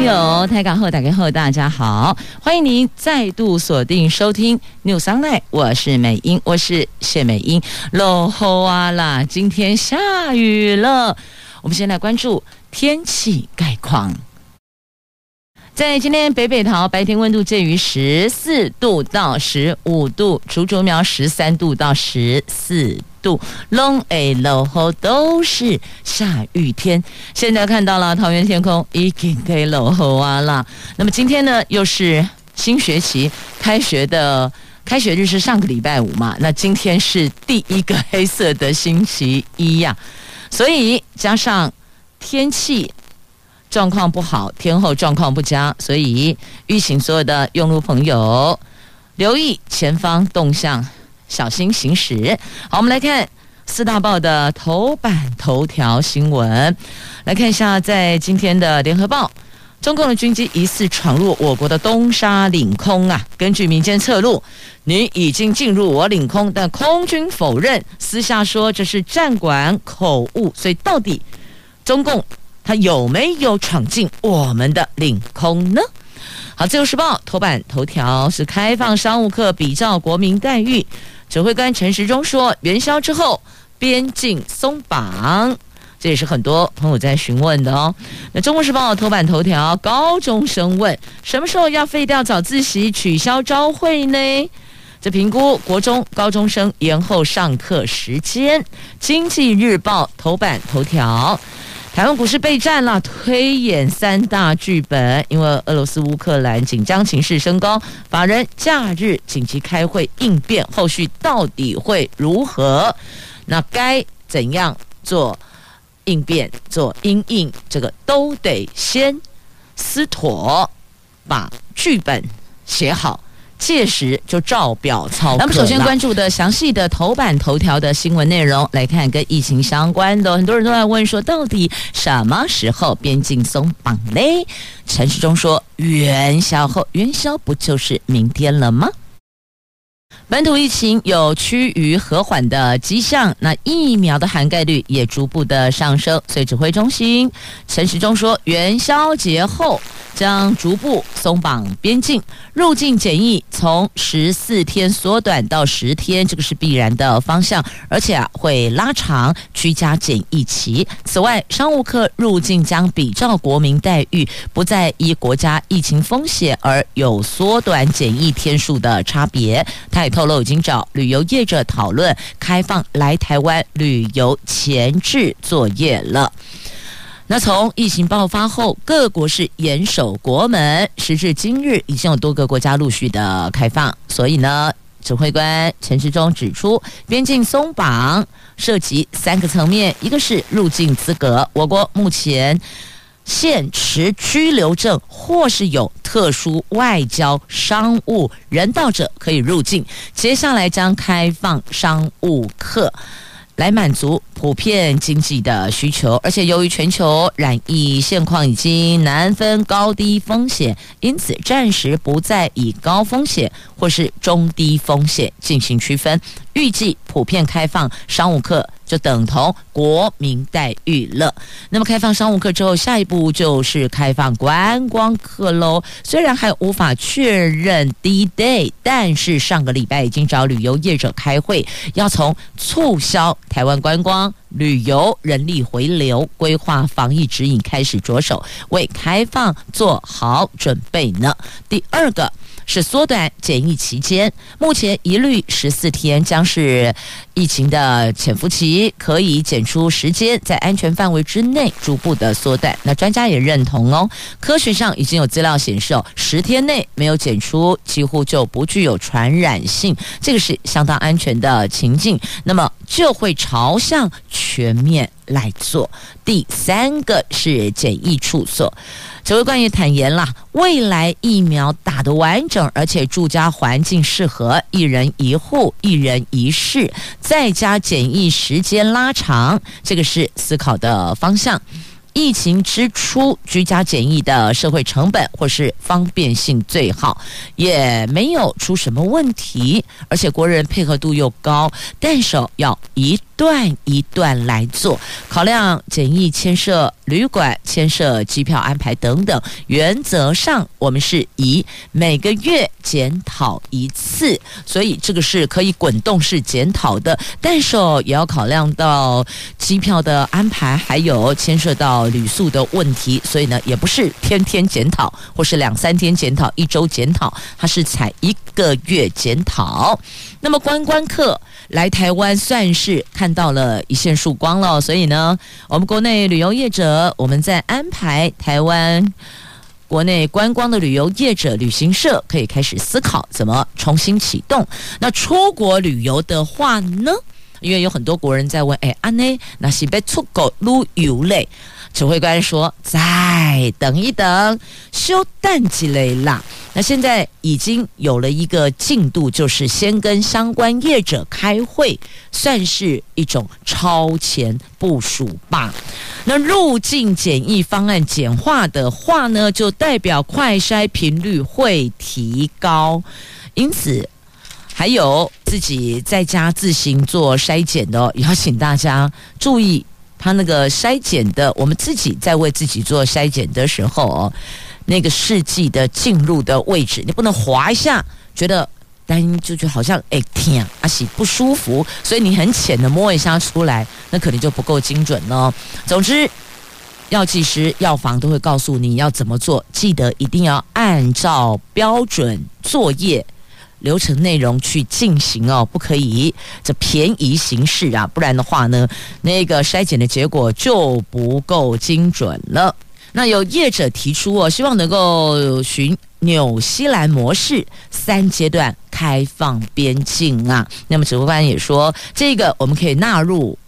[0.00, 7.60] 亲爱的朋友，台港后打开后，大家好，欢迎您再度锁定收听 News Online，我是美英，我是谢美英。
[7.92, 11.14] 落后啊啦，今天下雨了，
[11.60, 14.14] 我们先来关注天气概况。
[15.74, 27.02] 在今天北北桃白天温度介于十四度到十五度，竹竹苗十三度到十四度，long A 落雨都是下雨天。
[27.34, 30.64] 现在看到了桃园天空已经给落后啊啦。
[30.96, 34.50] 那么今天呢，又是新学期开学的
[34.84, 36.36] 开学日是上个礼拜五嘛？
[36.40, 39.96] 那今天是第一个黑色的星期一呀，
[40.50, 41.72] 所以加上
[42.18, 42.92] 天气。
[43.70, 48.58] 状况不好，天候状况不佳，所以吁请所有的用路朋友
[49.14, 50.84] 留意前方动向，
[51.30, 52.38] 小心行驶。
[52.68, 53.26] 好，我们来看
[53.64, 56.76] 四大报的头版头条新闻，
[57.24, 59.30] 来看一下，在今天的联合报，
[59.80, 63.24] 中共的军机疑似闯入我国的东沙领空啊！
[63.38, 64.42] 根据民间测录，
[64.84, 70.52] 你已经进入我领空，但空军否认，私下说这是战管口误。
[70.54, 71.22] 所以到底
[71.82, 72.22] 中共？
[72.62, 75.80] 他有没有闯进我们的领空呢？
[76.60, 80.86] 好，《自由时报》头版头条是开放商务客比照国民待遇，
[81.26, 83.40] 指挥官陈时中说，元宵之后
[83.78, 85.56] 边境松绑，
[85.98, 87.94] 这也是很多朋友在询问的哦。
[88.32, 94.50] 那《中国时报》头版头条，高中生问什么时候要废掉早自习，取消朝会呢？
[95.00, 98.60] 这评估国中高中生延后上课时间。
[98.98, 101.40] 《经济日报》头版头条。
[102.00, 112.96] 台湾股市备战了，推演三大剧本，因为俄罗斯乌克兰紧张情势升高，法人假日紧急开会应变，后续到底会如何？
[113.44, 115.38] 那该怎样做
[116.04, 119.20] 应变、做因应，这个都得先
[119.76, 120.70] 思妥，
[121.28, 122.24] 把剧本
[122.64, 123.22] 写好。
[123.60, 125.44] 届时就照表操课。
[125.44, 130.36] 那么，首先关注的详细的头版头条的新闻内容，来看跟疫情相关的。
[130.36, 134.44] 很多人都在问说，到底什么时候边境松绑嘞？
[134.86, 138.88] 陈时中说，元宵后，元宵不就是明天了吗？
[140.30, 146.22] 本土疫情有趋于和缓的迹象，那疫苗的涵盖率也逐步的上升。
[146.28, 147.28] 所以指挥中心
[147.66, 149.80] 陈时中说，元宵节后
[150.14, 152.22] 将逐步松绑边境
[152.52, 160.86] 入境检疫，从十四天缩短到十天，这个是必然的方向，而且啊会拉长居家检疫期。
[161.04, 169.66] 此外，商务客入境将比照国民待遇，不再依国家疫情风险而有缩短检疫天数的差别。
[170.00, 176.32] 他也透露已经找旅游业者讨论开放来台湾旅游前置作业了。
[177.26, 183.94] 那从疫情爆发后，各国是严守国门，时至今日已经有多个国家陆续的开放。
[184.08, 184.72] 所以呢，
[185.04, 192.58] 指挥官陈时中指出，边境松绑涉及三个层面，一个是入境资格，我国目前。
[193.30, 199.86] 现持居留证或是有特殊外交、商务、人道者可以入境。
[200.12, 202.92] 接下来将开放商务客，
[203.54, 206.16] 来满足普遍经济的需求。
[206.24, 216.20] 而且由于全球染疫现况已经难分高低风险，因此暂时不再以高风险或是中低风险进行区分。
[216.54, 218.68] 预计普遍开放商务客。
[218.90, 221.32] 就等同国民待遇了。
[221.68, 225.80] 那么开放商务客之后，下一步就是开放观光客喽。
[226.02, 231.64] 虽然还无法确认 D-Day，但是上个礼拜已经找旅游业者开会，
[231.94, 241.32] 要从促销台湾观光旅游人力回流、规划防疫指引开始着手，为开放做好准备呢。
[241.68, 242.32] 第二个。
[242.72, 246.94] 是缩短检疫期间，目前一律十四天，将是
[247.34, 252.78] 疫情的潜伏期，可以检出时间，在安全范围之内逐步的缩短。
[252.84, 254.08] 那专家也认同哦，
[254.38, 262.20] 科学上已经有资料显示哦，十天内没有检出，几乎就不具有传染性，这个是相当安全的情境。
[262.44, 265.90] 那么就会朝向全面来做。
[266.24, 268.72] 第三个是检疫处所。
[269.24, 276.90] 指挥官也坦言了，未来疫苗打得完整，而且住家环境适合，一人一户、一人一室，
[277.20, 281.60] 在家检疫时间拉长，这个是思考的方向。
[282.12, 287.20] 疫情之初，居家检疫的社会成本或是方便性最好，
[287.54, 295.00] 也没有出什么问题，而且国人配合度又高，但是要一段一段来做，
[295.30, 309.24] 考量检疫牵涉旅馆、牵涉机票安排等等，原则上我们是以每个月检讨一次，所以这个是可以滚动式检讨的，但是也要考量到
[309.56, 312.10] 机票的安排，还有牵涉到。
[312.10, 319.96] 旅宿的问题，所以呢，也不是天天检讨，或是两三天检讨、一周检讨，它是采一个月检讨。
[320.40, 321.40] 那么观光客
[321.70, 325.38] 来台湾算是看到了一线曙光了，所以呢，
[325.68, 329.14] 我们国内旅游业者，我们在安排台湾
[329.86, 334.66] 国内观光的旅游业者、旅行社可以开始思考怎么重新启动。
[334.98, 337.12] 那出国旅游的话呢，
[337.60, 341.48] 因为有很多国人在问，哎，安内那是被出国旅游嘞？
[341.92, 344.58] 指挥官说：“再等一等，
[344.92, 346.42] 休淡季类啦。
[346.72, 351.98] 那现在已经有了一个进度，就是先跟相关业者开会，
[352.30, 355.74] 算是一种超前部署吧。
[356.24, 363.02] 那入境检疫方案简化的话呢，就代表快筛频率会提高。
[363.54, 364.08] 因此，
[364.72, 369.84] 还有自己在家自行做筛检的，也要请大家注意。”
[370.20, 374.32] 他那个筛检的，我们自己在为自己做筛检的时候哦，
[374.84, 378.68] 那个试剂的进入的位置，你不能滑一下，觉得
[379.06, 385.52] 担心就好像哎天啊，是不舒服，所以你很浅的摸一下出来，那可能就不够精准了。
[385.86, 386.28] 总之，
[387.08, 393.24] 药剂师、药房都会告诉你要怎么做，记得一定要按照标准作业。
[393.80, 398.88] 流程内容去进行哦，不可以这便宜行事啊，不然的话呢，
[399.20, 402.74] 那个筛检的结果就不够精准了。
[403.12, 410.66] 那有业者提出哦，希望能够循纽西兰模式，三阶段开放边境啊。
[410.86, 413.58] 那么指挥官也说，这个我们可以纳入。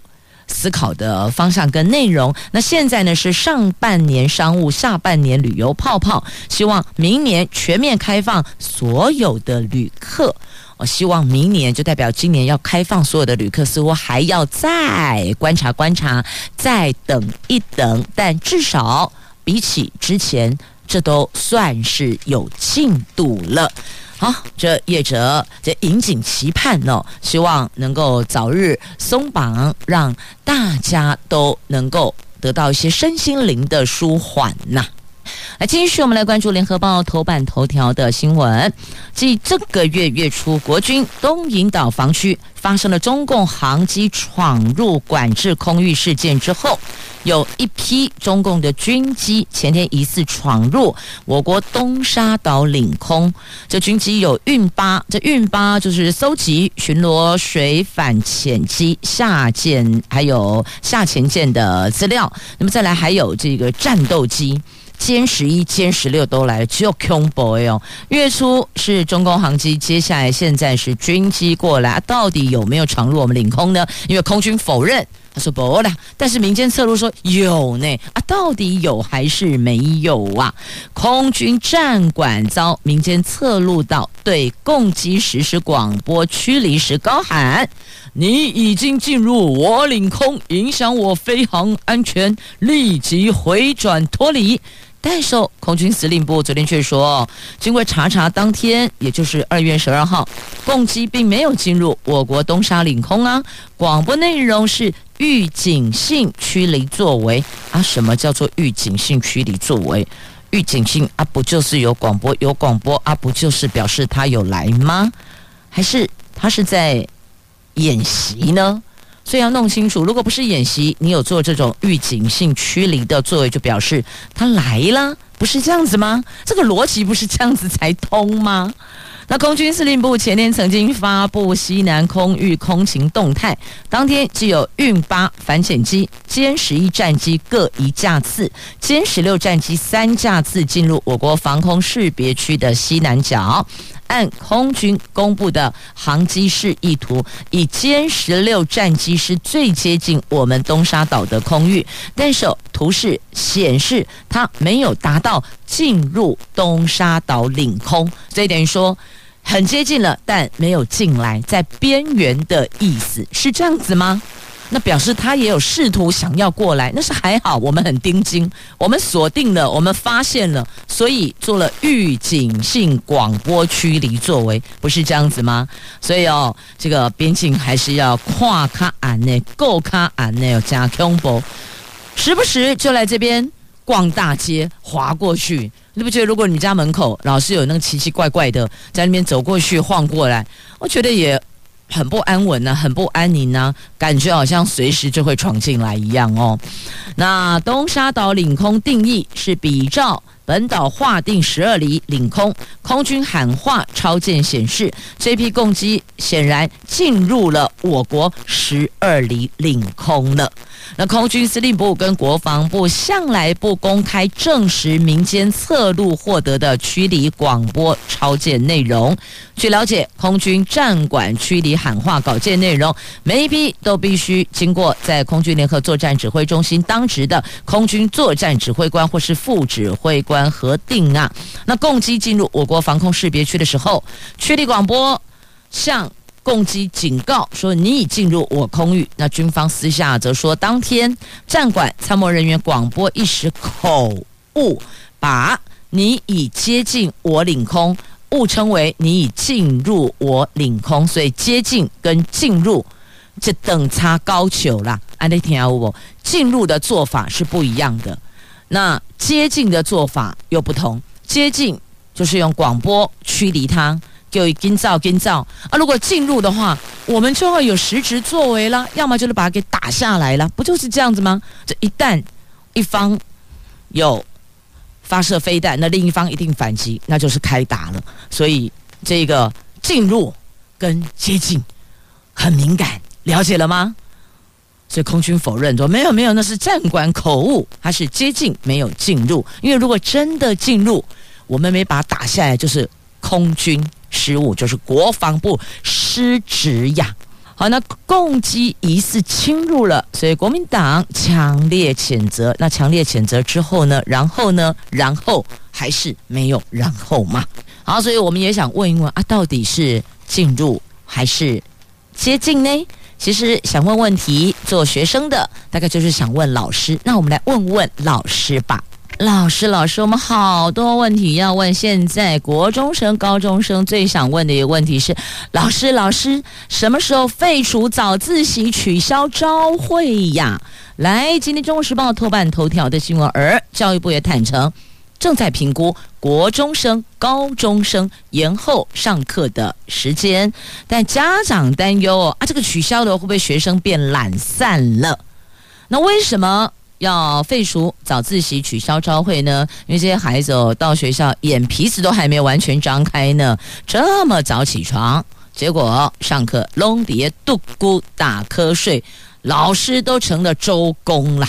[0.46, 10.34] 思考的方向跟内容，那现在呢是上半年商务，下半年旅游泡泡，希望明年全面开放所有的旅客。
[10.78, 16.24] 我希望明年就代表今年要开放所有的旅客，似乎还要再观察观察，
[16.56, 19.12] 再等一等，但至少
[19.44, 20.58] 比起之前，
[20.92, 23.72] 这都算是有进度了。
[24.18, 34.86] 好，这业者这引颈期盼哦，希望能够早日松绑，让大家都能够得到一些身心灵的舒缓呐。
[35.58, 38.72] 来，继续我们来关注联合报头版头条的新闻。
[39.12, 46.78] 继这个月月初，国军东引岛防区发生了中共航机闯入管制空域事件之后，
[47.24, 50.94] 有一批中共的军机前天疑似闯入
[51.24, 53.32] 我国东沙岛领空。
[53.68, 62.32] 这军机有运八，这运八就是搜集、巡逻、水反潜机、下舰还有下潜舰的资料。
[62.58, 64.60] 那么再来还有这个战斗机。
[65.02, 67.82] 歼十一、歼十六都来了，只有空 boy 哦。
[68.10, 73.84] 月初是中共航机，接下来现在是军机过来，到底有没有闯入我们领空呢？
[74.06, 75.04] 因为空军否认，
[75.34, 77.98] 他说不了，但是民间侧路说有呢。
[78.12, 80.54] 啊，到底有还是没有啊？
[80.92, 87.68] 空军战管遭民间侧路到对共机实施广播驱离时高喊
[88.14, 94.60] ：“你已经进入我领空，影响我飞航安全，立即回转脱离。”
[95.04, 97.28] 但是空军司令部昨天却说，
[97.58, 100.26] 经过查查，当天也就是二月十二号，
[100.64, 103.42] 共机并没有进入我国东沙领空啊。
[103.76, 107.82] 广播内容是预警性驱离作为啊。
[107.82, 110.06] 什么叫做预警性驱离作为？
[110.50, 115.10] 预警性啊，不就是有广播有广播啊，不就是表示他有来吗？
[115.68, 117.04] 还是他是在
[117.74, 118.80] 演习呢？
[119.24, 126.22] 所以要弄清楚，如果不是演习，你有做这种预警性驱离的作为，就表示他来了，不是这样子吗？
[126.44, 128.72] 这个逻辑不是这样子才通吗？
[129.28, 133.56] 那空军司令部前天曾经发布西南空域空情动态，
[133.88, 138.50] 当天既有运八反潜机、歼十一战机各一架次，
[138.82, 143.64] 歼十六战机三架次进入我国防空识别区的西南角。
[144.12, 158.96] 按空军公布的航机示意图，以歼十六战机是最接近我们东沙岛的空域，但是图示显示它没有达到进入东沙岛领空，所以等于说
[159.42, 164.20] 很接近了，但没有进来，在边缘的意思是这样子吗？
[164.74, 175.68] 那表示他也有试图想要过来，那是还好，我们很盯紧，我们锁定了，我们发现了，所以做了预警性广播驱离作为，不是这样子吗？
[176.00, 181.42] 所以哦，这个边境还是要跨卡岸呢，够卡岸呢，要加恐怖，
[182.16, 183.46] 时不时就来这边
[183.84, 186.24] 逛大街，滑过去，你不觉得？
[186.24, 190.46] 如果你家门口老是有那个奇奇怪怪的在那边走过去晃过来，
[190.78, 191.38] 我觉得也。
[191.92, 196.58] 很不安稳呢、很不安宁呢、感觉好像随时就会闯进来一样哦。
[197.16, 210.50] 那东沙岛领空定义是比照本岛划定十二里领空，空军喊话超舰显示，这批共机显然进入了我国十二里领空了。
[210.96, 219.16] 那空军司令部跟国防部向来不公开证实民间侧录获得的驱离广播超舰内容。
[219.54, 231.32] 据了解，空军战管驱离喊话稿件内容，每一批都必须经过在空军联合作战指挥中心当值的空军作战指挥官或是副指挥官核定啊。
[231.66, 234.02] 那共机进入我国防空识别区的时候，
[234.38, 235.20] 驱离广播
[235.70, 236.10] 向
[236.42, 244.12] 共机警告说：“你已进入我空域。”那军方私下则说，当天战管参谋人员广播一时口
[244.56, 244.82] 误，
[245.20, 247.96] 把你已接近我领空
[248.30, 252.84] 误称为你已进入我领空，所以接近跟进入
[253.40, 255.00] 这等差高球啦。
[255.18, 255.94] 安利听有无？
[256.22, 258.18] 进入的做法是不一样的，
[258.68, 261.00] 那接近的做法又不同。
[261.24, 261.78] 接近
[262.12, 264.00] 就是用广播驱离它。
[264.32, 265.76] 就跟造跟造啊！
[265.76, 271.40] 如果进入的话，我们就会有实质作为了，要么就是把它给打下来了，不就是这样子吗？
[271.66, 272.20] 这一旦
[272.72, 273.16] 一方
[273.90, 274.24] 有
[275.02, 278.02] 发射飞弹，那另一方一定反击，那就是开打了。
[278.30, 278.72] 所以
[279.04, 280.32] 这个进入
[280.78, 281.62] 跟接近
[282.32, 283.94] 很敏感，了解了吗？
[284.88, 289.44] 所以空军否认说没有没有，那是战管口误，它是接近没有进入。
[289.60, 291.04] 因为如果真的进入，
[291.46, 292.88] 我们没把它打下来，就是
[293.20, 293.82] 空军。
[294.12, 297.12] 失误就是国防部失职呀。
[297.54, 302.54] 好，那共机疑似侵入了，所以国民党强烈谴责。
[302.58, 304.02] 那强烈谴责之后呢？
[304.06, 304.74] 然后呢？
[304.90, 307.44] 然后还是没有然后嘛？
[307.84, 311.62] 好，所以我们也想问一问啊，到底是进入还是
[312.14, 312.86] 接近呢？
[313.18, 316.98] 其实想问问题，做学生的大概就是想问老师。
[317.04, 318.82] 那我们来问问老师吧。
[319.18, 321.72] 老师，老师，我们好多问题要问。
[321.72, 325.14] 现在国中生、高中生最想问的一个问题是：
[325.52, 330.60] 老师，老师，什么时候废除早自习、取消朝会呀？
[330.96, 334.72] 来，今天《中国时报》头版头条的新闻，而教育部也坦承，
[335.20, 340.52] 正在评估国中生、高中生延后上课的时间，
[340.88, 345.20] 但家长担忧啊，这个取消了会不会学生变懒散了？
[345.88, 346.72] 那为什么？
[347.02, 349.66] 要废除早自习、取消朝会呢？
[349.86, 359.02] 因为这些孩子哦，到学校眼皮子都还没完全张开呢，这么早起床，结果上课隆别独孤打瞌睡，
[359.42, 361.48] 老师都成了周公了。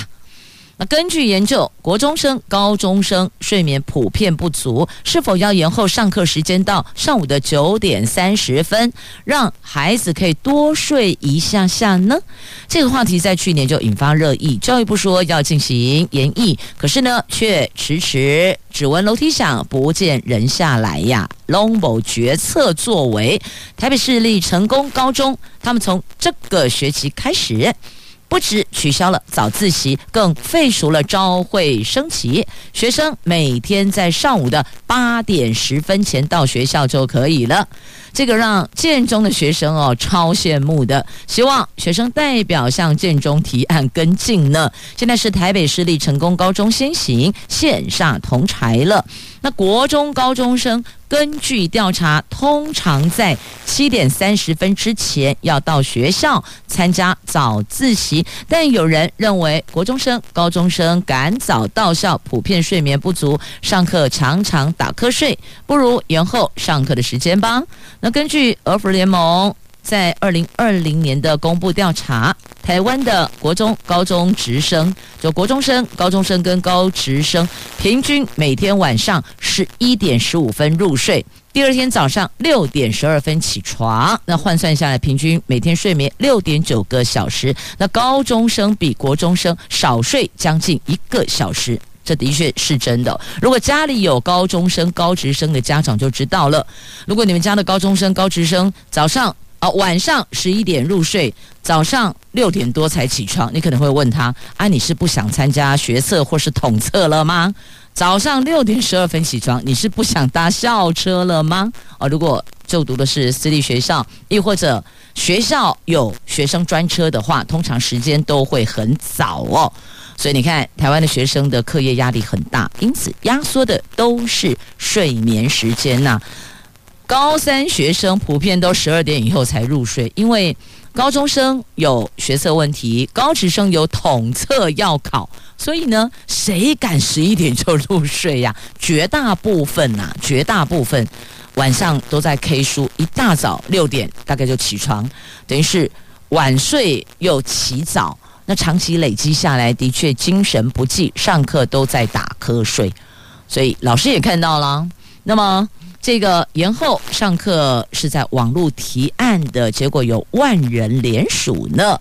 [0.78, 8.92] 那根据研究，国中生、高中生睡眠普遍不足，是否要延后上课时间到上午的九点三十分，
[9.24, 12.20] 让孩子可以多睡一下下呢？
[12.68, 21.30] 这个话题在去年就引发热议，教育部说要进行研议，可是呢，却迟迟只闻楼梯响，不见人下来呀。
[21.46, 23.40] 拢无决策作为，
[23.78, 27.72] 台北市立成功高中，他们从这个学期开始。
[28.34, 32.48] 不止取消了早自习，更废除了朝会升旗。
[32.74, 37.68] 学生每天在上午的八点十分前到学校就可以了。
[38.12, 44.72] 这个让建中的学生哦超羡慕的，希望学生代表向建中提案跟进呢。
[44.98, 49.06] 现在是台北市立成功高中先行线上同侪了。
[49.44, 67.62] 那国中高中生根据调查，通常在七点三十分之前要到学校参加早自习，但有人认为国中生、高中生赶早到校，普遍睡眠不足，上课常常打瞌睡，不如延后上课的时间吧。
[68.00, 69.54] 那根据儿福联盟。
[69.84, 77.48] 在二零二零年的公布调查，台湾的国中、高中职生，就国中生、高中生跟高职生，
[77.78, 87.54] 平均每天晚上十一点十五分入睡，第二天早上六点十二分起床，那换算下来，平均每天睡眠六点九个小时。
[87.78, 93.20] 那高中生比国中生少睡将近一个小时，这的确是真的。
[93.42, 96.66] 如果家里有高中生、高职生的家长就知道了。
[97.06, 107.50] 如果你们家的高中生、高职生早上啊晚上十一点入睡，早上六点多才起床，你可能会问他：啊，你是不想参加学测或是统测了吗？
[107.94, 111.72] 早上六点十二分起床，你是不想搭校车了吗？
[111.98, 114.84] 哦，如果就读的是私立学校，亦或者
[115.16, 119.72] 学校有学生专车的话，通常时间都会很早哦。
[120.18, 126.20] 所以你看，台湾的学生的课业压力很大，因此压缩的都是睡眠时间呐。
[127.06, 130.56] 高三学生普遍都十二点以后才入睡，因为
[130.94, 135.30] 高中生有学测问题，高职生有统测要考。
[135.58, 138.56] 所以呢，谁敢十一点就入睡呀？
[138.80, 141.08] 绝大部分呐、 啊，绝大部分
[141.56, 145.08] 晚上都在 K 书，一大早六点大概就起床，
[145.46, 145.90] 等于是
[146.30, 148.18] 晚睡又起早。
[148.46, 152.92] 那长期累积下来，的确精神不济，上课都在打瞌睡。
[153.48, 154.86] 所以老师也看到了，
[155.24, 155.68] 那么
[156.04, 161.98] 这个延后上课是在网络提案的结果，有万人联署呢。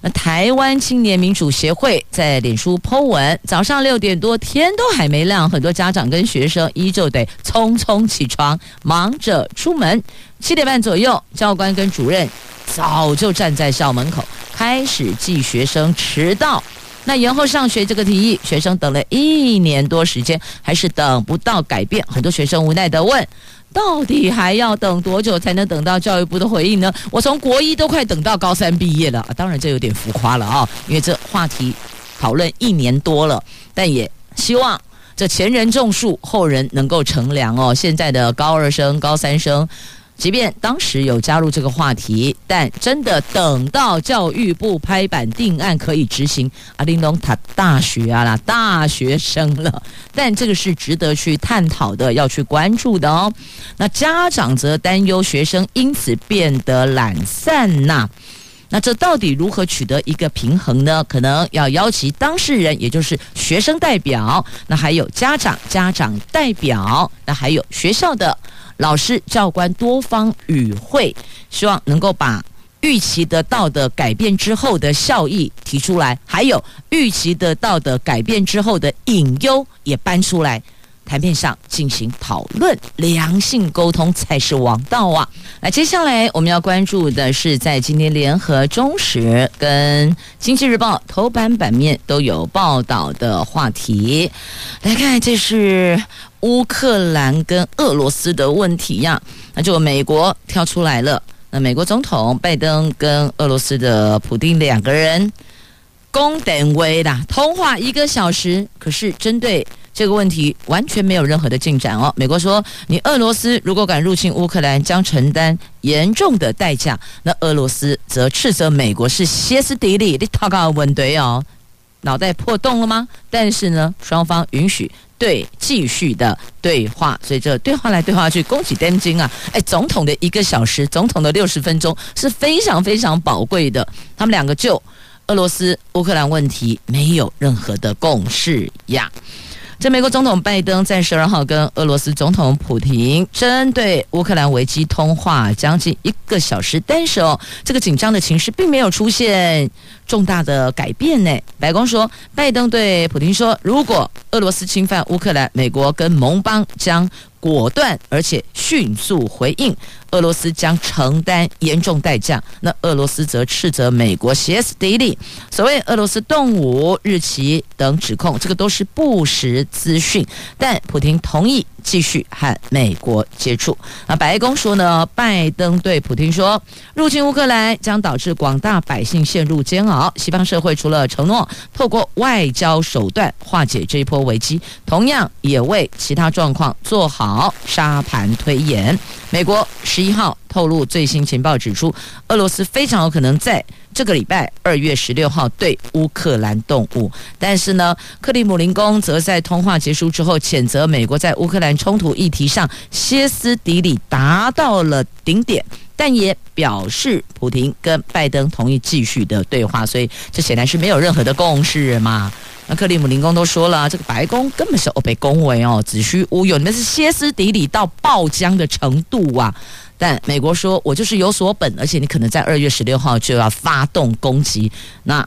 [0.00, 10.02] 那台湾青年民主协会在脸书 po 文，早上六点多天都还没亮，很多家长跟学生依旧得匆匆起床，忙着出门。
[10.40, 12.28] 七点半左右，教官跟主任
[12.66, 16.60] 早就站在校门口，开始记学生迟到。
[17.04, 22.04] 那延后上学这个提议，学生等了一年多时间，还是等不到改变。
[22.08, 23.26] 很多学生无奈地问。
[23.72, 26.92] 到底还要等多久才能等到教育部的回应呢？
[27.10, 29.30] 我从国一都快等到高三毕业了啊！
[29.36, 31.74] 当然这有点浮夸了啊，因为这话题
[32.20, 33.42] 讨论一年多了，
[33.74, 34.80] 但也希望
[35.16, 37.74] 这前人种树，后人能够乘凉哦。
[37.74, 39.68] 现在的高二生、高三生。
[40.16, 49.82] 即便当时有加入这个话题，但真的等到教育部拍板定案可以执行，阿玲珑他大学啊啦，大学生了，
[50.14, 53.30] 但这个是值得去探讨的，要去关注的哦。
[53.76, 58.08] 那家长则担忧学生因此变得懒散呐，
[58.70, 61.04] 那这到底如何取得一个平衡呢？
[61.04, 68.38] 可能要邀请当事人，也就是学生代表，那还有家长、家长代表，那还有学校的。
[68.78, 71.14] 老师、教官多方与会，
[71.50, 72.44] 希望能够把
[72.80, 80.62] 预期得到的改变之后的效益提出来，还有预期得到的改变之后的隐忧也搬出来，
[81.04, 85.28] 台面上进行讨论，良性沟通才是王道啊！
[85.60, 94.30] 那接下来我们要关注的是，在今天联合、中时跟经济日报头版版面都有报道的话题，
[94.82, 96.02] 来看，这是。
[96.40, 99.18] 乌克兰跟俄罗斯的问题呀，
[99.54, 101.22] 那就美国跳出来了。
[101.48, 105.32] 那美国总统拜登跟俄罗斯的普丁两个人
[106.10, 112.12] 公等微啦，通话一个小时，可是针对这个问题完全没有任何的进展哦。
[112.16, 116.98] 美国说，你俄罗斯如果敢入侵乌克兰，将承担严重的代价。
[117.22, 121.42] 那俄罗斯则斥责美国是歇斯底里，你讨个问题哦，
[122.00, 123.06] 脑袋破洞了吗？
[123.30, 124.90] 但是呢，双方允许。
[125.16, 129.30] 对，继续的对话，所以这对话来对话去，恭喜丹金啊！
[129.52, 133.86] 哎，总统的一个小时，总统的六十分钟是非常非常宝贵的。
[134.16, 134.82] 他们两个就
[135.28, 139.10] 俄罗斯乌克兰问题没有任何的共识呀。
[139.84, 149.70] 这美国总统拜登在十二号跟俄罗斯总统普廷针对乌克兰危机通话将近一个小时，但是哦，这个紧张的情势并没有出现
[150.06, 151.38] 重大的改变呢。
[151.58, 157.06] 白宫说，拜登对普廷说，如果俄罗斯侵犯乌克兰，美国跟盟邦将
[157.38, 159.76] 果断而且迅速回应。
[160.14, 162.40] 俄罗斯将承担严重代价。
[162.60, 165.18] 那俄罗斯则斥责美国歇斯底里，
[165.50, 170.24] 所谓俄罗斯动武日期等指控，这个都是不实资讯。
[170.56, 173.76] 但普京同意继续和美国接触。
[174.06, 176.62] 那白宫说呢，拜登对普京说，
[176.94, 180.12] 入侵乌克兰将导致广大百姓陷入煎熬。
[180.14, 188.96] 西方社会除了承诺透过外交手段化解这一波危机，同样也为其他状况做好沙盘推演。
[189.30, 191.94] 美国十一号透露最新情报，指出
[192.28, 197.10] 俄罗斯非常有可能在这个礼拜二月十六号对乌克兰动武。
[197.38, 205.64] 但是呢，克里姆林宫则在通话结束之后谴责美国在乌克兰冲突议题上歇斯底里达到了顶点，
[205.96, 209.86] 但也表示普丁跟拜登同意继续的对话。
[209.86, 212.32] 所以这显然是没有任何的共识嘛。
[212.66, 219.54] 那克里姆林宫都说了，这个白宫根本是欧北恭维哦，子虚乌有，你们是歇斯底里到爆浆的程度啊！
[219.96, 224.70] 但美国说，我就是有所本，而且你可能在二月十六号就要发动攻击，
[225.02, 225.26] 那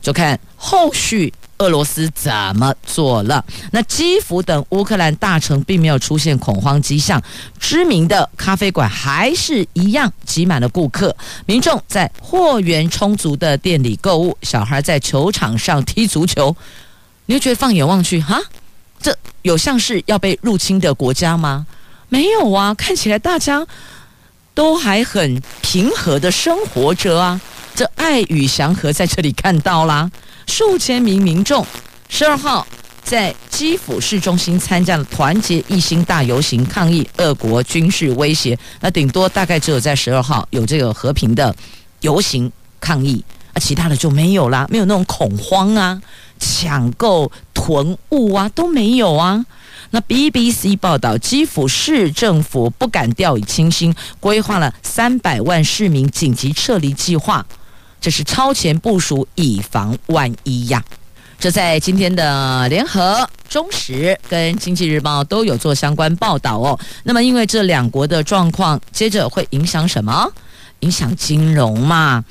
[0.00, 1.32] 就看后续。
[1.58, 3.42] 俄罗斯怎么做了？
[3.70, 7.22] 那基辅等乌克兰大城并没有出现恐慌迹象，
[7.60, 16.54] 知名的咖啡馆还是一样挤满了顾客，民众在货源充足的店里购物，小孩在球场上踢足球。
[17.26, 18.36] 你就觉得放眼望去，哈，
[19.00, 21.64] 这有像是要被入侵的国家吗？
[22.08, 23.64] 没有啊，看起来大家
[24.54, 27.40] 都还很平和的生活着啊，
[27.74, 30.10] 这爱与祥和在这里看到啦。
[30.46, 31.66] 数千名民众
[32.08, 32.66] 十二号
[33.02, 38.56] 在基辅市中心参加了团结一心大游行，抗议俄国军事威胁。
[38.80, 41.54] 那顶多大概只有在十二号有这个和平的
[42.00, 46.00] 游行抗议，啊，其他的就没有啦，没有那种恐慌啊、
[46.38, 49.44] 抢购囤物啊都没有啊。
[49.94, 57.46] 那 BBC 报道，基辅市政府不敢掉以轻心，规划了三百万市民紧急撤离计划。
[58.00, 60.82] 这是超前部署，以防万一呀！
[61.38, 66.76] 这在今天的联合、中时跟经济日报都有做相关报道哦。
[67.04, 70.28] 那么，因为这两国的状况，接着会影响什么？
[70.80, 72.24] 影响金融嘛？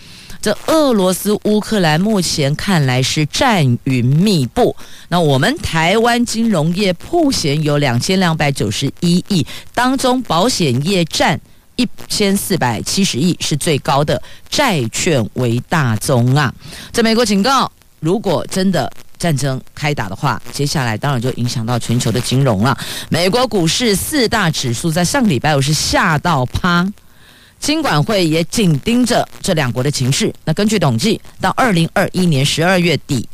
[0.44, 4.76] 这俄罗斯、乌克兰目前看来是战云密布。
[5.08, 11.40] 那我们台湾金融业曝险有两千两百九十一亿，当中保险业占。
[11.76, 16.54] 一千四百七十亿是最高的，债券为大宗啊！
[16.92, 22.78] 在美国警告，如果真的战争开打的话，接下来当然就影响到全球的金融了。
[23.10, 26.88] 美国股市四大指数在上个礼拜五是吓到趴，
[27.64, 30.32] 金管会也紧盯着这两国的情势。
[30.44, 33.26] 那根据统计，到二零二一年十二月底。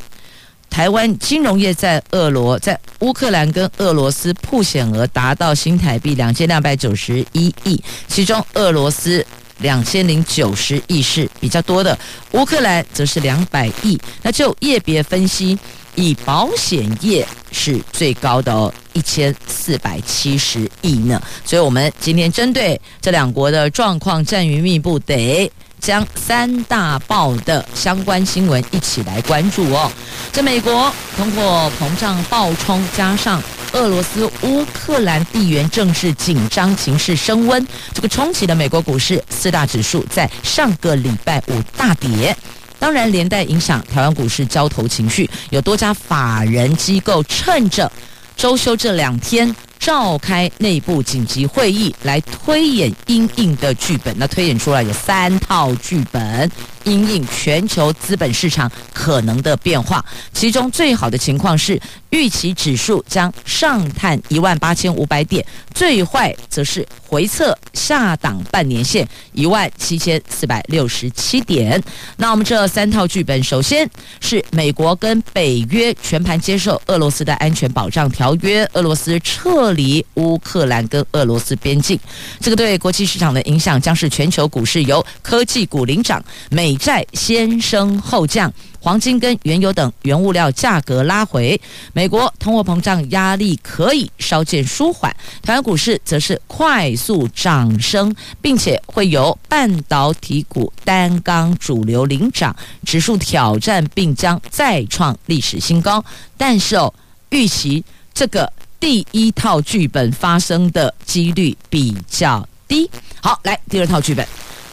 [0.69, 9.25] 台湾金融业在俄罗在乌克兰跟俄罗斯曝险额达到新台币两千两百九十一亿，其中俄罗斯
[9.61, 11.97] 两千零九十亿是比较多的，
[12.33, 13.99] 乌克兰则是两百亿。
[14.21, 15.57] 那就业别分析，
[15.95, 21.21] 以保险业是最高的，一千四百七十亿呢。
[21.43, 25.51] 所以我们今天针对这两国的状况，战云密布，得。
[25.81, 29.89] 将三大报的相关新闻一起来关注哦。
[30.29, 42.35] 在美国，通货膨胀暴冲，加上俄罗斯、乌克兰地缘政治紧张情势升温，这个冲击的美国股市四大指数在上个礼拜五大跌，
[42.79, 45.29] 当然连带影响台湾股市交投情绪。
[45.49, 47.91] 有多家法人机构趁着
[48.35, 49.55] 周休这两天。
[49.79, 56.51] 召开内部紧急会议来推演应应的剧本，那推演出来有三套剧本。
[56.83, 71.81] 因应全球资本市场可能的变化，其中最好的情况是预期指数将上探一万八千五百点，最坏则是回测下档半年线一万七千四百六十七点。
[72.17, 73.87] 那我们这三套剧本，首先
[74.19, 81.99] 是美国跟北约全盘接受俄罗斯的安全保障条约，俄罗斯撤离乌克兰跟俄罗斯边境，
[82.39, 86.68] 这个对国际市场的影响将是全球股市由科技股领涨，美。
[86.69, 91.59] 美债先升后降，黄金跟原油等原物料价格拉回，
[91.93, 102.55] 美国通货膨胀压力可以稍见舒缓，台湾股市则是快速涨升，并且会由半导体股单纲主流领涨，
[102.85, 106.05] 指数挑战并将再创历史新高。
[106.37, 106.93] 但是哦，
[107.31, 112.87] 预期这个第一套剧本发生的几率比较低。
[113.21, 114.23] 好，来第二套剧本，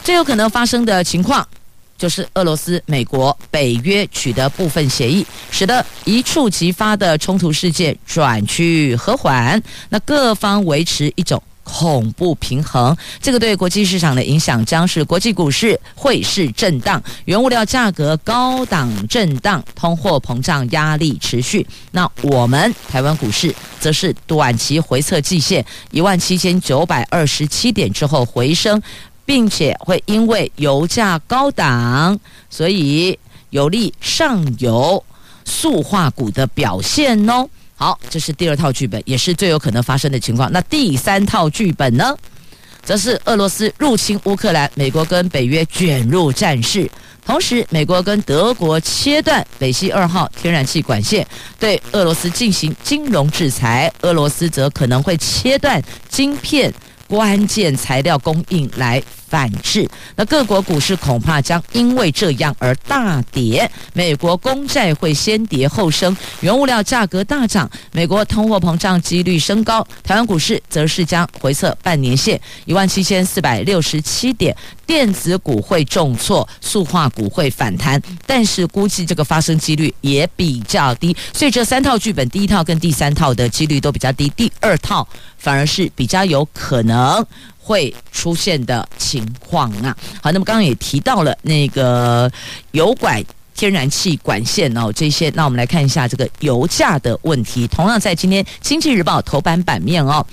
[0.04, 1.48] 最有可能发生的情况。
[1.98, 9.62] 就是俄罗斯、美国、北约取得部分协议，使得一触即发的冲突事件转趋和缓。
[9.88, 21.66] 那各方维持一种恐怖平衡，这个对国际市场的影响将是国际股市汇市震荡，原物料价格高档震荡，通货膨胀压力持续。
[21.90, 28.80] 那我们台湾股市则是短期回测季线一万七千九百二十七点之后回升。
[29.26, 33.18] 并且会因为油价高档，所以
[33.50, 35.04] 有利上游
[35.44, 37.46] 塑化股的表现哦。
[37.74, 40.50] 好，这是第二套剧本，也是最有可能发生的情况。
[40.50, 42.16] 那第三套剧本呢，
[42.82, 46.90] 则是俄罗斯入侵乌克兰，美国跟北约卷入战事，
[47.26, 51.26] 同时美国跟德国切断北溪二号天然气管线，
[51.58, 56.72] 对俄罗斯进行金融制裁，俄罗斯则可能会切断晶片。
[57.08, 59.88] 关键材料供应来反制。
[60.14, 69.86] 那各国股市恐怕将因为这样而大跌，美国公债会先跌后升，原物料价格大涨，美国通货膨胀几率升高。
[70.02, 81.16] 台湾股市则是将回测半年线一万七千四百六十七点，电子股会重挫，塑化股会反弹，但是估计这个发生几率也比较低。
[81.32, 85.06] 所以这三套剧本，第一套跟第三套的几率都比较低，第二套
[85.38, 87.24] 反而是比较有可能
[87.66, 89.96] 会出现的情况啊。
[90.22, 92.30] 好，那么刚刚也提到了那个
[92.70, 93.24] 油管。
[93.58, 97.66] 天然气管线哦，这些，那我们来看一下这个油价的问题。
[97.66, 100.26] 同样在今天《经济日报》头版版面哦。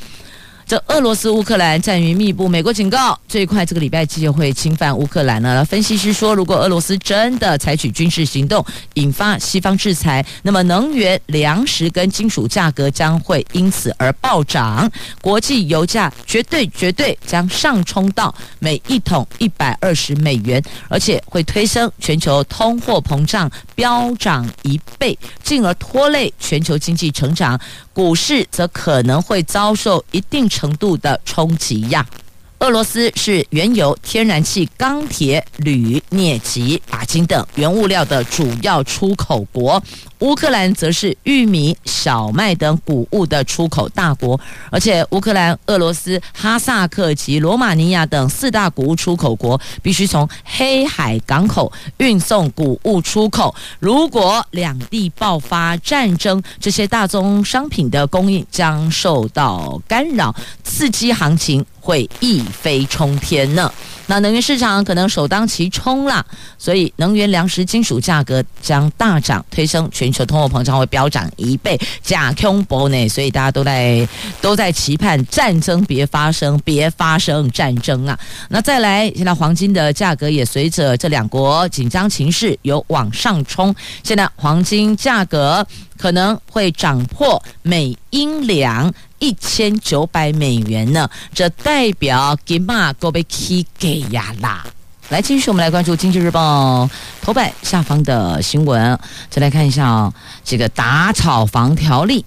[0.65, 5.63] 这俄罗斯乌克兰战云密布，美国警告最快这个礼拜就会侵犯乌克兰了。
[5.65, 14.89] 分析师说，如果俄罗斯真的采取军事行动，引发西方制裁，那么能源、粮食跟金属价格将会因此而暴涨，
[15.21, 27.59] 国际油价绝对绝对将上冲到每一桶一百二十美元，而且会推升全球通货膨胀飙涨一倍，进而拖累全球经济成长。
[27.91, 32.07] 股市则可能会遭受一定程程度的冲击呀。
[32.59, 39.83] 俄罗斯是原油、天然气、钢铁、铝、镍及钯金等原物料的主要出口国。
[40.23, 44.39] 乌克兰则是玉米、小麦等谷物的出口大国，
[44.71, 53.53] 而且乌克兰、俄罗斯、哈萨克及罗马尼亚等四大谷物出口国必须从黑海港口运送谷物出口。
[53.79, 60.33] 如果两地爆发战争，这些大宗商品的供应将受到干扰，
[60.63, 63.69] 刺激行情会一飞冲天呢。
[64.07, 66.25] 那能源市场可能首当其冲啦，
[66.57, 73.07] 所以能源、粮食、金属价格将大涨，推升全球通货膨胀会飙涨一倍，假恐怖呢？
[73.07, 74.07] 所以大家都在
[74.41, 78.19] 都在期盼战争别发生，别发生战争啊！
[78.49, 85.65] 那再来，现在黄金的价格也随着这两国紧张情势有往上冲，现在黄金价格
[86.03, 88.93] 可能会涨破每英两。
[89.19, 94.65] 一千九百美元呢，这代表金马够被起给呀啦！
[95.07, 96.83] 来，继续我们来关注《经济日报》
[97.21, 100.11] 头版下方的新闻，再来看一下，
[100.43, 102.25] 这个打炒房条例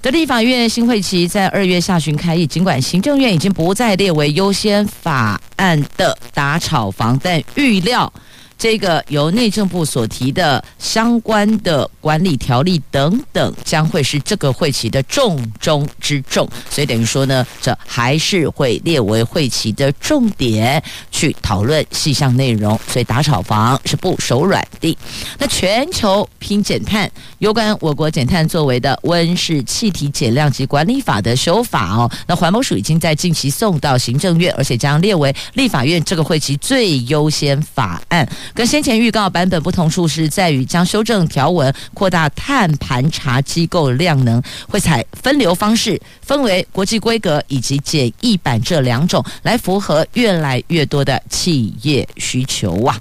[0.00, 8.10] 的立法院新会期在二月下旬开议，尽管行政院已经不再列为优先法案的打炒房，但预料。
[8.58, 16.46] 这个由内政部所提的相关的管理条例等等，将会是这个会期的重中之重。
[16.68, 22.78] 所以等于说呢，这还是会列为会期的重点去讨论细项内容。
[22.88, 24.98] 所以打炒房是不手软的。
[25.38, 38.28] 那全球拼减碳，有关我国减碳作为的温室气体减量及管理法的修法哦，那环保署已经在近期送到行政院，而且将列为立法院这个会期最优先法案。
[38.54, 52.98] 跟先前预告版本不同处是在于将修正条文，扩大碳盘查机构量能，会采分流方式，分为国际规格以及简易版这两种，来符合越来越多的企业需求啊。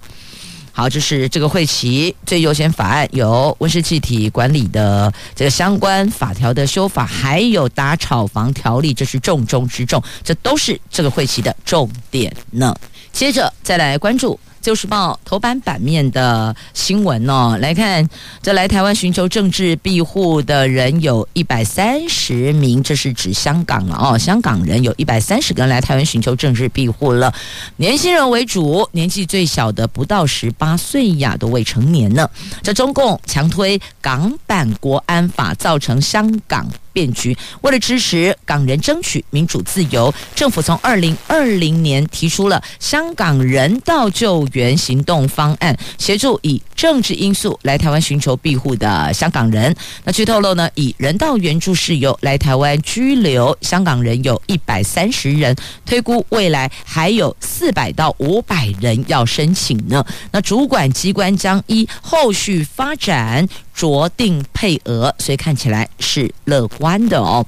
[0.72, 12.76] 好，这是这个会期最优先法案，有温室气体管理的这个相关法条的修法，还有打炒房条例，这是重中之重，这都是这个会期的重点呢。
[13.12, 14.40] 接着再来关注。
[14.62, 18.08] 《旧时报》头版版面的新闻哦，来看，
[18.42, 24.18] 这来台湾寻求政治庇护的人有一百三十名，这是指香港了哦。
[24.18, 27.34] 香港人有一百三十个人来台湾寻求政治庇护了，
[27.78, 32.30] 年轻人为主，年纪最小的不到十八岁呀，都未成年呢。
[32.62, 36.68] 这中共强推港版国安法，造成香港。
[36.98, 37.38] 变局。
[37.62, 49.76] 为了支持港人争取民主自由，政府从二零二零年提出了香港人道救援行动方案，协助以政治因素来台湾寻求庇护的香港人。
[50.04, 55.56] 那据透露呢，以人道援助事由来台湾居留香港人有一百三十人，
[55.86, 60.06] 推估未来还有四百到五百人要申请呢。
[60.32, 63.48] 那主管机关将依后续发展。
[63.78, 67.46] 酌定配额，所以看起来是乐观的哦。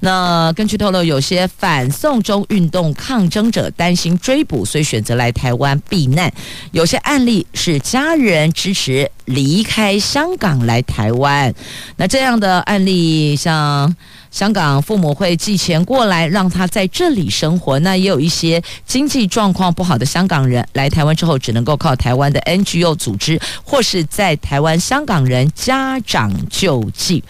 [0.00, 6.32] 那根据透露，有些反送中运动抗争者担心追捕，所以选择来台湾避难。
[6.70, 11.52] 有些案例是家人支持离开香港来台湾。
[11.96, 13.92] 那这样的案例，像
[14.30, 17.76] 香港父母会寄钱过来，让他在这里生活。
[17.80, 27.24] 那也有一些经济状况不好的香港人来台湾之后，只能够靠台湾的 NGO 组织，或是在台湾香港人家长救济。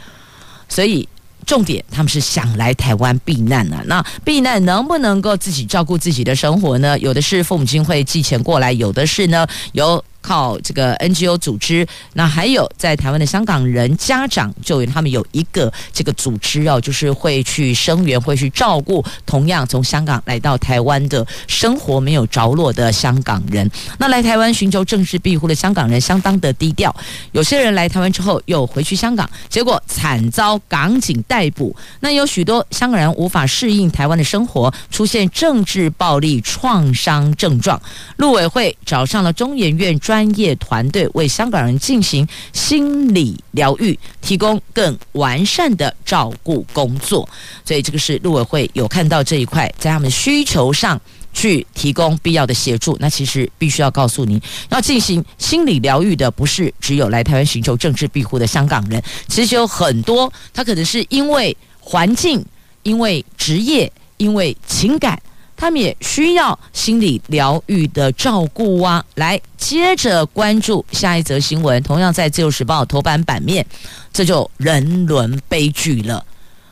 [0.68, 1.08] 所以。
[1.48, 3.82] 重点，他们是想来台湾避难、啊。
[3.86, 6.98] 那避难能不能够自己照顾自己的生活呢？
[6.98, 10.04] 有的是父母亲会寄钱过来，有的是呢有。
[10.28, 23.70] 靠这个 NGO 组织，那还有在台湾的香港人家长就他们有一个这个组织哦，就是会去声援，会去照顾同样从香港来到台湾的生活没有着落的香港人。
[23.96, 26.94] 那来台湾寻求政治庇护的香港人相当的低调，
[27.32, 31.74] 有些人来台湾之后又回去香港，结果惨遭港警逮捕。
[32.00, 37.80] 那有许多香港人无法适应台湾的生活，出现政治暴力创伤症状。
[38.18, 39.98] 陆委会找上了中研院。
[39.98, 47.28] 专专业团队为香港人进行心理疗愈，提供更完善的照顾工作。
[47.64, 51.00] 所以这个是陆委会有看到这一块，在他们需求上
[51.32, 52.96] 去提供必要的协助。
[52.98, 62.44] 那其实必须要告诉您，要进行心理疗愈的，不是只有来台湾寻求政治庇护的香港人，其实有很多，他可能是因为环境、
[62.82, 65.16] 因为职业、因为情感。
[65.60, 69.04] 他们也需要心理疗愈的照顾啊！
[69.16, 73.66] 来，接着关注下一则新闻，同样在《自由时报》头版版面，
[74.12, 76.24] 这就人伦悲剧了。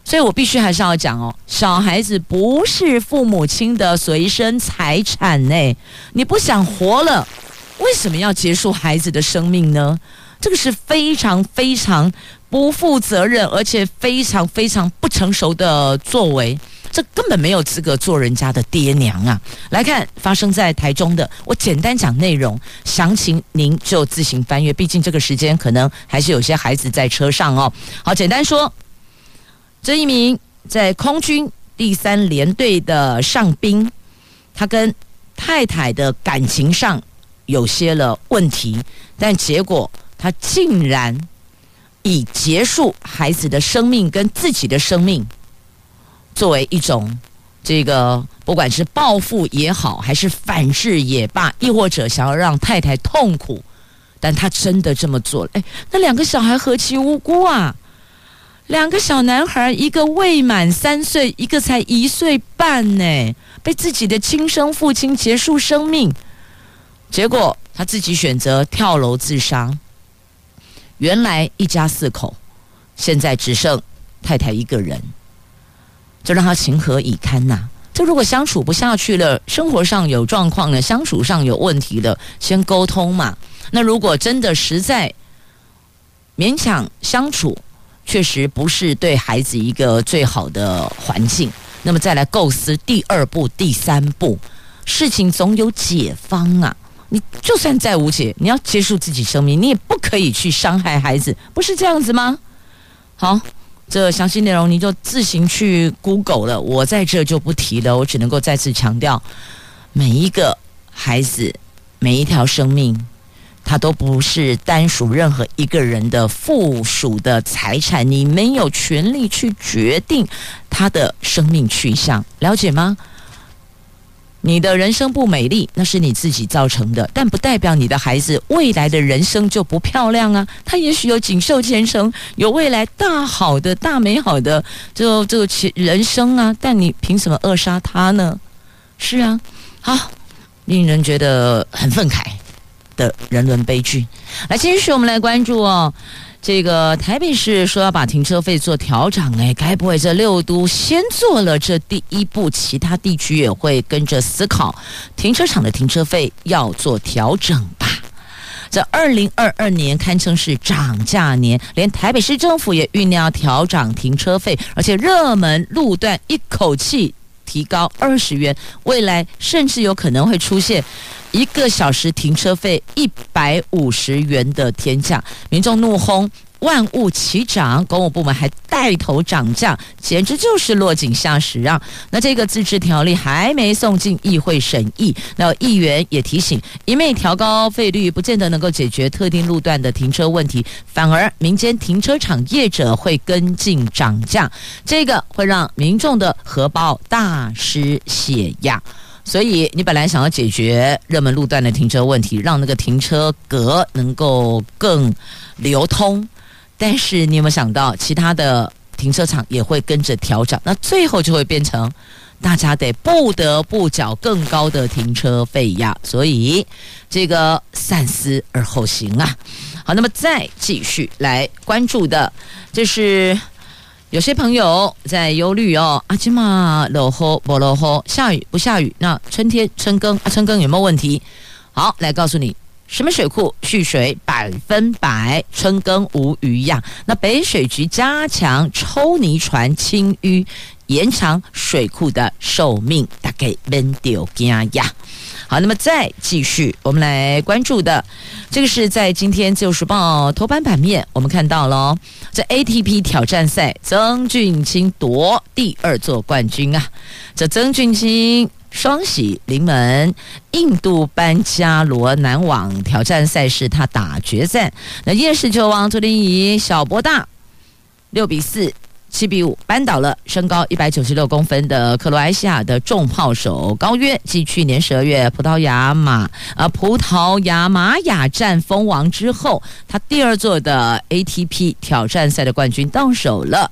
[0.05, 5.77] 所以我必须还是要讲哦，小孩子不是父母亲的随身财产呢。
[6.13, 7.27] 你不想活了，
[7.81, 9.99] 为什么要结束孩子的生命呢？
[10.41, 12.13] 这个是非常非常
[12.49, 16.57] 不负责任，而且非常非常不成熟的作为。
[16.91, 19.41] 这根本没有资格做人家的爹娘啊！
[19.71, 24.73] 来看发生在台中的，我简单讲内容，详情您就自行翻阅。
[24.73, 27.73] 毕竟这个时间可能还是有些孩子在车上哦。
[28.03, 28.73] 好，简单说，
[29.83, 33.91] 这一名在空军第三联队的上兵，
[34.55, 34.95] 他跟
[35.37, 37.03] 太太的感情上
[37.45, 38.81] 有些了问题，
[39.19, 41.19] 但结果他竟然
[42.03, 45.27] 以结束孩子的生命跟自己的生命。
[46.37, 47.19] 作为一种
[47.65, 53.65] 这个，不管是报复也好，还是反制也罢，亦或者想要让太太痛苦，
[54.21, 55.51] 但他真的这么做了。
[55.55, 57.75] 哎，那两个小孩何其无辜啊！
[58.67, 66.13] 两个小男孩，一个未满三岁，一个才一岁半呢，被自己的亲生父亲结束生命，
[67.11, 69.73] 结果他自己选择跳楼自杀。
[70.99, 72.37] 原来一家四口，
[72.97, 73.81] 现在只剩
[74.23, 75.01] 太太一个人。
[76.27, 77.69] 就让他情何以堪呐、啊？
[77.95, 83.35] 这如果相处不下去了，生活上有状况了，相处上有问题了，先沟通嘛。
[83.71, 85.15] 那如果真的实在
[86.37, 87.57] 勉强相处，
[88.05, 91.51] 确实不是对孩子一个最好的环境，
[91.85, 94.37] 那么再来构思第二步、第三步，
[94.85, 96.77] 事情总有解方啊。
[97.09, 102.37] 你就算再无解，你要结束自己生命，你也不可以去伤害孩子，不是这样子吗？
[103.15, 103.41] 好。
[103.89, 107.97] 这详细内容你就自行去 Google 了，我在这就不提了。
[107.97, 109.23] 我只能够再次强调，
[109.93, 110.59] 每一个
[110.91, 111.55] 孩子，
[112.01, 112.99] 每一条生命，
[113.65, 120.27] 它都不是单属任何一个人的附属的财产，你没有权利去决定
[120.69, 122.97] 他的生命去向，了解吗？
[124.47, 130.47] 你的人生不美丽，那是你自己造成的，但不代表你的孩子未来的人生就不漂亮啊！
[130.65, 136.55] 他也许有锦绣前程，有未来大好的大美好的就这个人生啊！
[136.61, 138.39] 但你凭什么扼杀他呢？
[138.99, 139.41] 是啊，
[139.81, 140.13] 好，
[140.67, 142.23] 令人觉得很愤慨
[142.97, 144.07] 的人伦悲剧。
[144.49, 145.93] 来，继续我们来关注哦。
[146.47, 154.73] 这个台北市说要把停车费做调整，哎，该不会这六都先做了这第一步，其他地区也会跟着思考
[155.17, 157.89] 停车场的停车费要做调整吧？
[158.71, 167.13] 这二零二二年堪称是涨价年，连台北市政府也酝酿调涨停车费，而且热门路段一口气
[167.45, 168.55] 提高二十元，
[168.85, 170.85] 未来甚至有可能会出现。
[171.33, 181.81] 一个小时停车费一百五十元的天价，民众怒轰万物齐涨，公务部门还带头涨价，简直就是落井下石啊！
[182.11, 194.51] 那这个自治条例还没送进议会审议，那议员也提醒，一味调高费率不见得能够解决特定路段的停车问题，反而民间停车场业者会跟进涨价，
[194.85, 198.83] 这个会让民众的荷包大失血压。
[199.29, 205.13] 所以，你本来想要解决热门路段的停车问题，让那个停车格能够更
[205.57, 206.27] 流通，
[206.79, 210.59] 但是你有没有想到，其他的停车场也会跟着调整？
[210.63, 211.91] 那最后就会变成
[212.41, 215.95] 大家得不得不缴更高的停车费呀。
[216.05, 216.65] 所以，
[217.11, 219.37] 这个三思而后行啊。
[219.85, 222.33] 好，那么再继续来关注的，
[222.73, 223.37] 就是
[224.11, 228.95] 有些朋友在忧虑哦，阿基玛落后不落后，下雨不下雨？
[228.99, 231.21] 那春天春耕啊，春耕有没有问题？
[231.73, 232.55] 好，来告诉你，
[232.87, 236.81] 什么水库蓄水百分百，春耕无虞呀。
[237.07, 240.47] 那北水局加强抽泥船清淤，
[240.87, 244.93] 延长水库的寿命，大概免掉惊呀。
[245.49, 248.05] 好，那么再继续，我们来关注的，
[248.51, 251.97] 这个是在今天《自由时报》头版版面，我们看到了
[252.33, 256.89] 这 ATP 挑战赛，曾俊清夺第二座冠军啊！
[257.37, 260.13] 这曾俊清双喜临门，
[260.51, 264.73] 印度班加罗男网挑战赛事他打决战，
[265.05, 267.29] 那叶氏球王昨天以小博大
[268.11, 268.75] 六比四。
[269.09, 283.71] 七比五扳倒了身高一百九十六公分的克罗埃西亚的重炮手高约，继去年十二月葡萄牙马呃葡萄牙玛雅站封王之后，他第二座的 ATP 挑战赛的冠军到手了。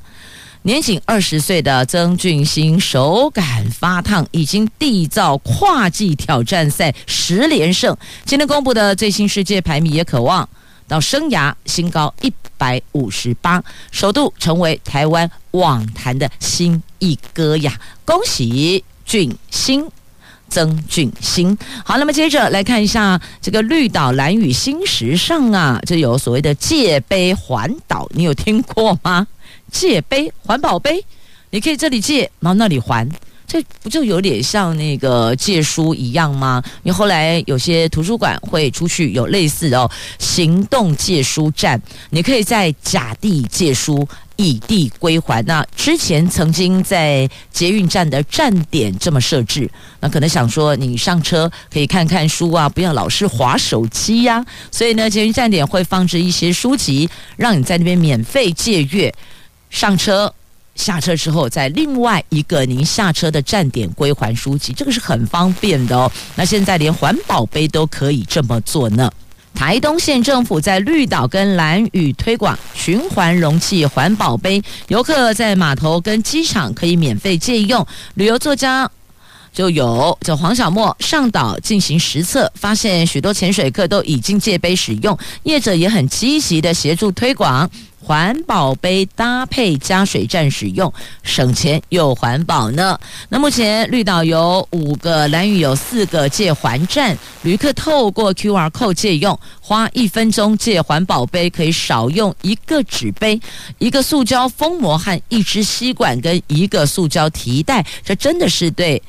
[0.63, 7.95] 年仅二十岁的曾俊欣手感发烫，已经缔造跨季挑战赛十连胜。
[8.25, 10.49] 今天公布的最新世界排名也渴望。
[10.87, 17.79] 到生涯新高一百五十八，首度成为台湾网坛的新一哥呀！
[18.05, 19.89] 恭喜俊欣，
[20.49, 21.57] 曾俊欣。
[21.85, 29.27] 好，那么接着来看一下这个绿岛蓝雨新时尚啊，这有所谓的借杯环岛，你有听过吗？
[29.71, 31.05] 借杯环保杯，
[31.51, 33.09] 你可以这里借，然后那里还。
[33.47, 36.63] 这不就有点像那个借书一样吗？
[36.83, 41.81] 因为后来有些图书馆会出去有类似的哦，行动借书站，
[42.11, 45.45] 你可以在甲地借书，乙地归还。
[45.45, 49.71] 那之前曾经在捷运站的站点这么设置，
[50.01, 59.15] 那可能想说你上车可以看看书啊，不要老是划手机呀、所以呢，捷运站点会放置一些书籍，让你在那边免费借阅，
[59.71, 60.35] 上车。
[60.75, 66.11] 下车之后，在另外一个您下车的站点归还书籍，这个是很方便的哦。
[66.35, 69.11] 那现在连环保杯都可以这么做呢。
[69.55, 77.87] 台东县政府在绿岛跟兰屿推广循环容器环保杯，游客在码头跟机场可以免费借用。
[78.15, 78.91] 旅游作家
[79.53, 87.71] 就有叫黄小莫上岛进行实测，发现许多潜水客都已经借杯使用，业者也很积极的协助推广。
[88.07, 90.93] 环保杯搭配加水站使用，
[91.23, 93.01] 省钱又环保呢。
[93.31, 103.41] 那目前绿岛有五个，兰屿有四个借还站，旅客透过 QR code 借用，花一分钟借环保杯，可以少用一个纸杯、
[103.79, 109.03] 一个塑胶封膜和一支吸管跟一个塑胶提袋，这真的是对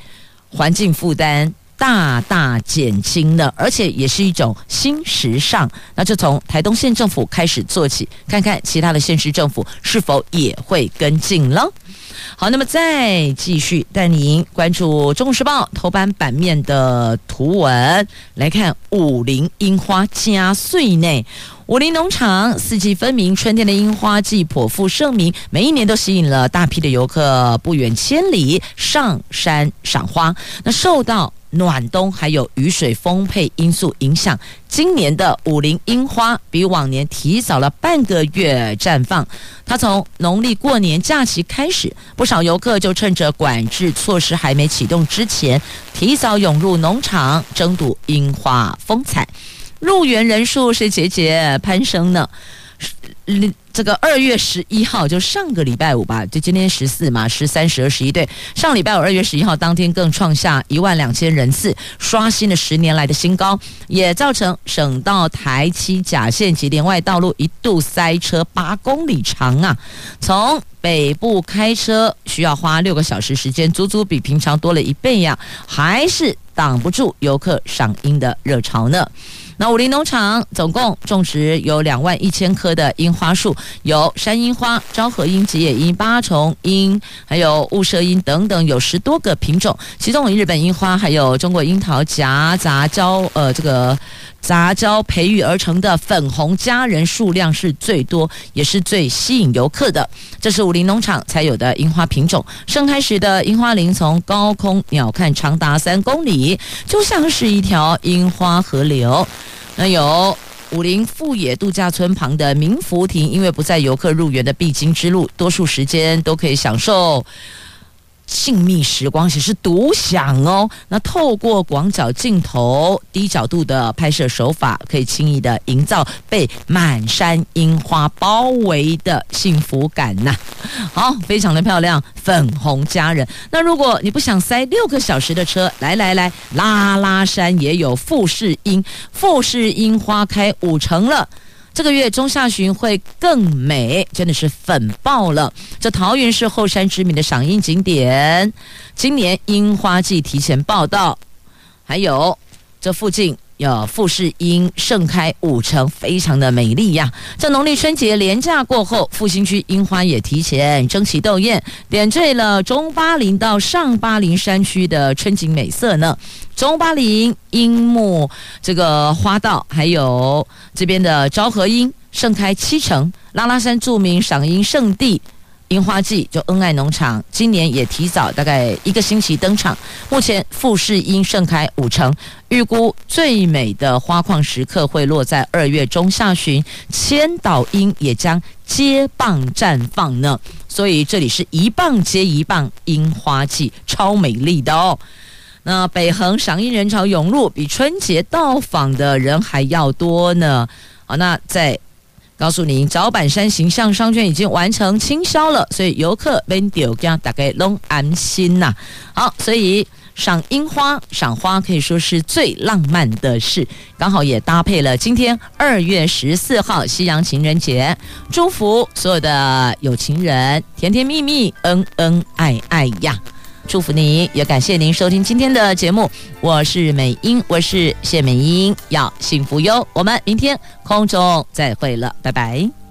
[0.48, 1.52] 环境负担。
[1.78, 5.70] 大大减轻了，而且也是一种新时尚。
[5.94, 11.70] 那就从台东县政府开始做起，看看其他的县市政府是否也会跟进了。
[12.36, 21.24] 好，那么再继续带您关注《中国时报》头版版面的图文，来看五菱樱花加岁内。
[21.66, 30.32] 武陵农场四季分明，春天的樱花季颇负盛名，每一年都吸引了大批的游客不远千里上山赏花。
[30.62, 34.38] 那受到暖冬还有雨水丰沛因素影响，
[34.68, 39.26] 今年的武陵樱花比往年提早了半个月绽放。
[39.64, 45.60] 它从农历过年假期开始，不少游客就趁着管制措施还没启动之前，
[45.92, 49.26] 提早涌入农场争睹樱花风采。
[49.80, 52.28] 入园人数是节节攀升呢。
[53.72, 58.26] 这个二月十一号就上个礼拜五吧，就今天十四嘛，十三、十二、十一对。
[58.54, 63.58] 上礼拜五二月十一号当天更创下一万两千人次，刷新了十年来的新高，
[63.88, 69.76] 也造成省道台七甲线及连外道路一度塞车八公里长啊。
[70.20, 79.10] 从北部开车需要花六个小时时间，足足比平常多了一倍呀，还是挡不住游客赏樱的热潮呢。
[79.58, 89.76] 那武林农场总共种植有两万一千棵的樱花树，有山樱花、昭和樱、吉野樱、八重樱，还有雾社樱等等，有十多个品种。
[89.98, 93.98] 其中有日本樱花还有中国樱桃夹杂交呃这个
[94.40, 100.08] 杂交培育而成的粉红佳人数量是最多，也是最吸引游客的。
[100.40, 102.44] 这是武陵农场才有的樱花品种。
[102.66, 109.26] 盛开时的樱花林从高空鸟瞰长达三公里，就像是一条樱花河流。
[109.74, 110.36] 那有
[110.70, 117.24] 武陵富野度假村旁的明福亭，因为不在游客入园的必经之路，多数时间都可以享受
[118.26, 120.68] 静谧时光，且是独享哦。
[120.88, 130.34] 那透过广角镜头、低角度的拍摄手法，可以轻易的营造被满山樱花包围的幸福感呐、
[130.92, 133.26] 好，非常的漂亮，粉红佳人。
[133.50, 141.28] 那如果你不想塞六个小时的车，来来来，拉拉山也有富士樱，富士樱花开五成了。
[141.76, 145.52] 这个月中下旬会更美，真的是粉爆了！
[145.78, 148.50] 这桃园是后山知名的赏樱景点，
[148.94, 151.18] 今年樱花季提前报道，
[151.84, 152.38] 还有
[152.80, 153.36] 这附近。
[153.58, 157.10] 有富士樱盛开五成，非常的美丽呀！
[157.38, 166.16] 在农历春节连假过后，复兴区樱花也提前争奇斗艳，点缀了中巴林到上巴林山区的春景美色呢。
[166.54, 168.28] 中巴林樱木
[168.60, 175.20] 这个花道，还有这边的昭和樱盛开七成，拉拉山著名赏樱圣地。
[175.68, 179.76] 樱花季就恩爱农场今年也提早大概一个星期登场，
[180.08, 182.14] 目前富士樱盛开五成，
[182.48, 190.38] 预估最美的花况时刻会落在二月中下旬，千岛樱也将接棒绽放呢。
[190.68, 194.96] 所以这里是一棒接一棒樱花季，超美丽的哦。
[195.64, 200.68] 那北横赏樱人潮涌入，比春节到访的人还要多呢。
[201.06, 201.76] 好，那在。
[202.38, 208.74] 告诉您，早板山形象商圈已经完成清销了，所以游客们就要大概拢安心呐。
[209.14, 213.66] 好，所以赏樱花、赏花可以说是最浪漫的事，
[213.96, 217.96] 刚好也搭配了今天二月十四号西洋情人节，
[218.30, 223.18] 祝福所有的有情人甜甜蜜蜜、恩恩爱爱呀！
[223.66, 226.10] 祝福您，也感谢您收听今天的节目。
[226.40, 229.86] 我是美英，我是谢美英，要幸福哟。
[229.92, 232.85] 我们明天空中再会了，拜拜。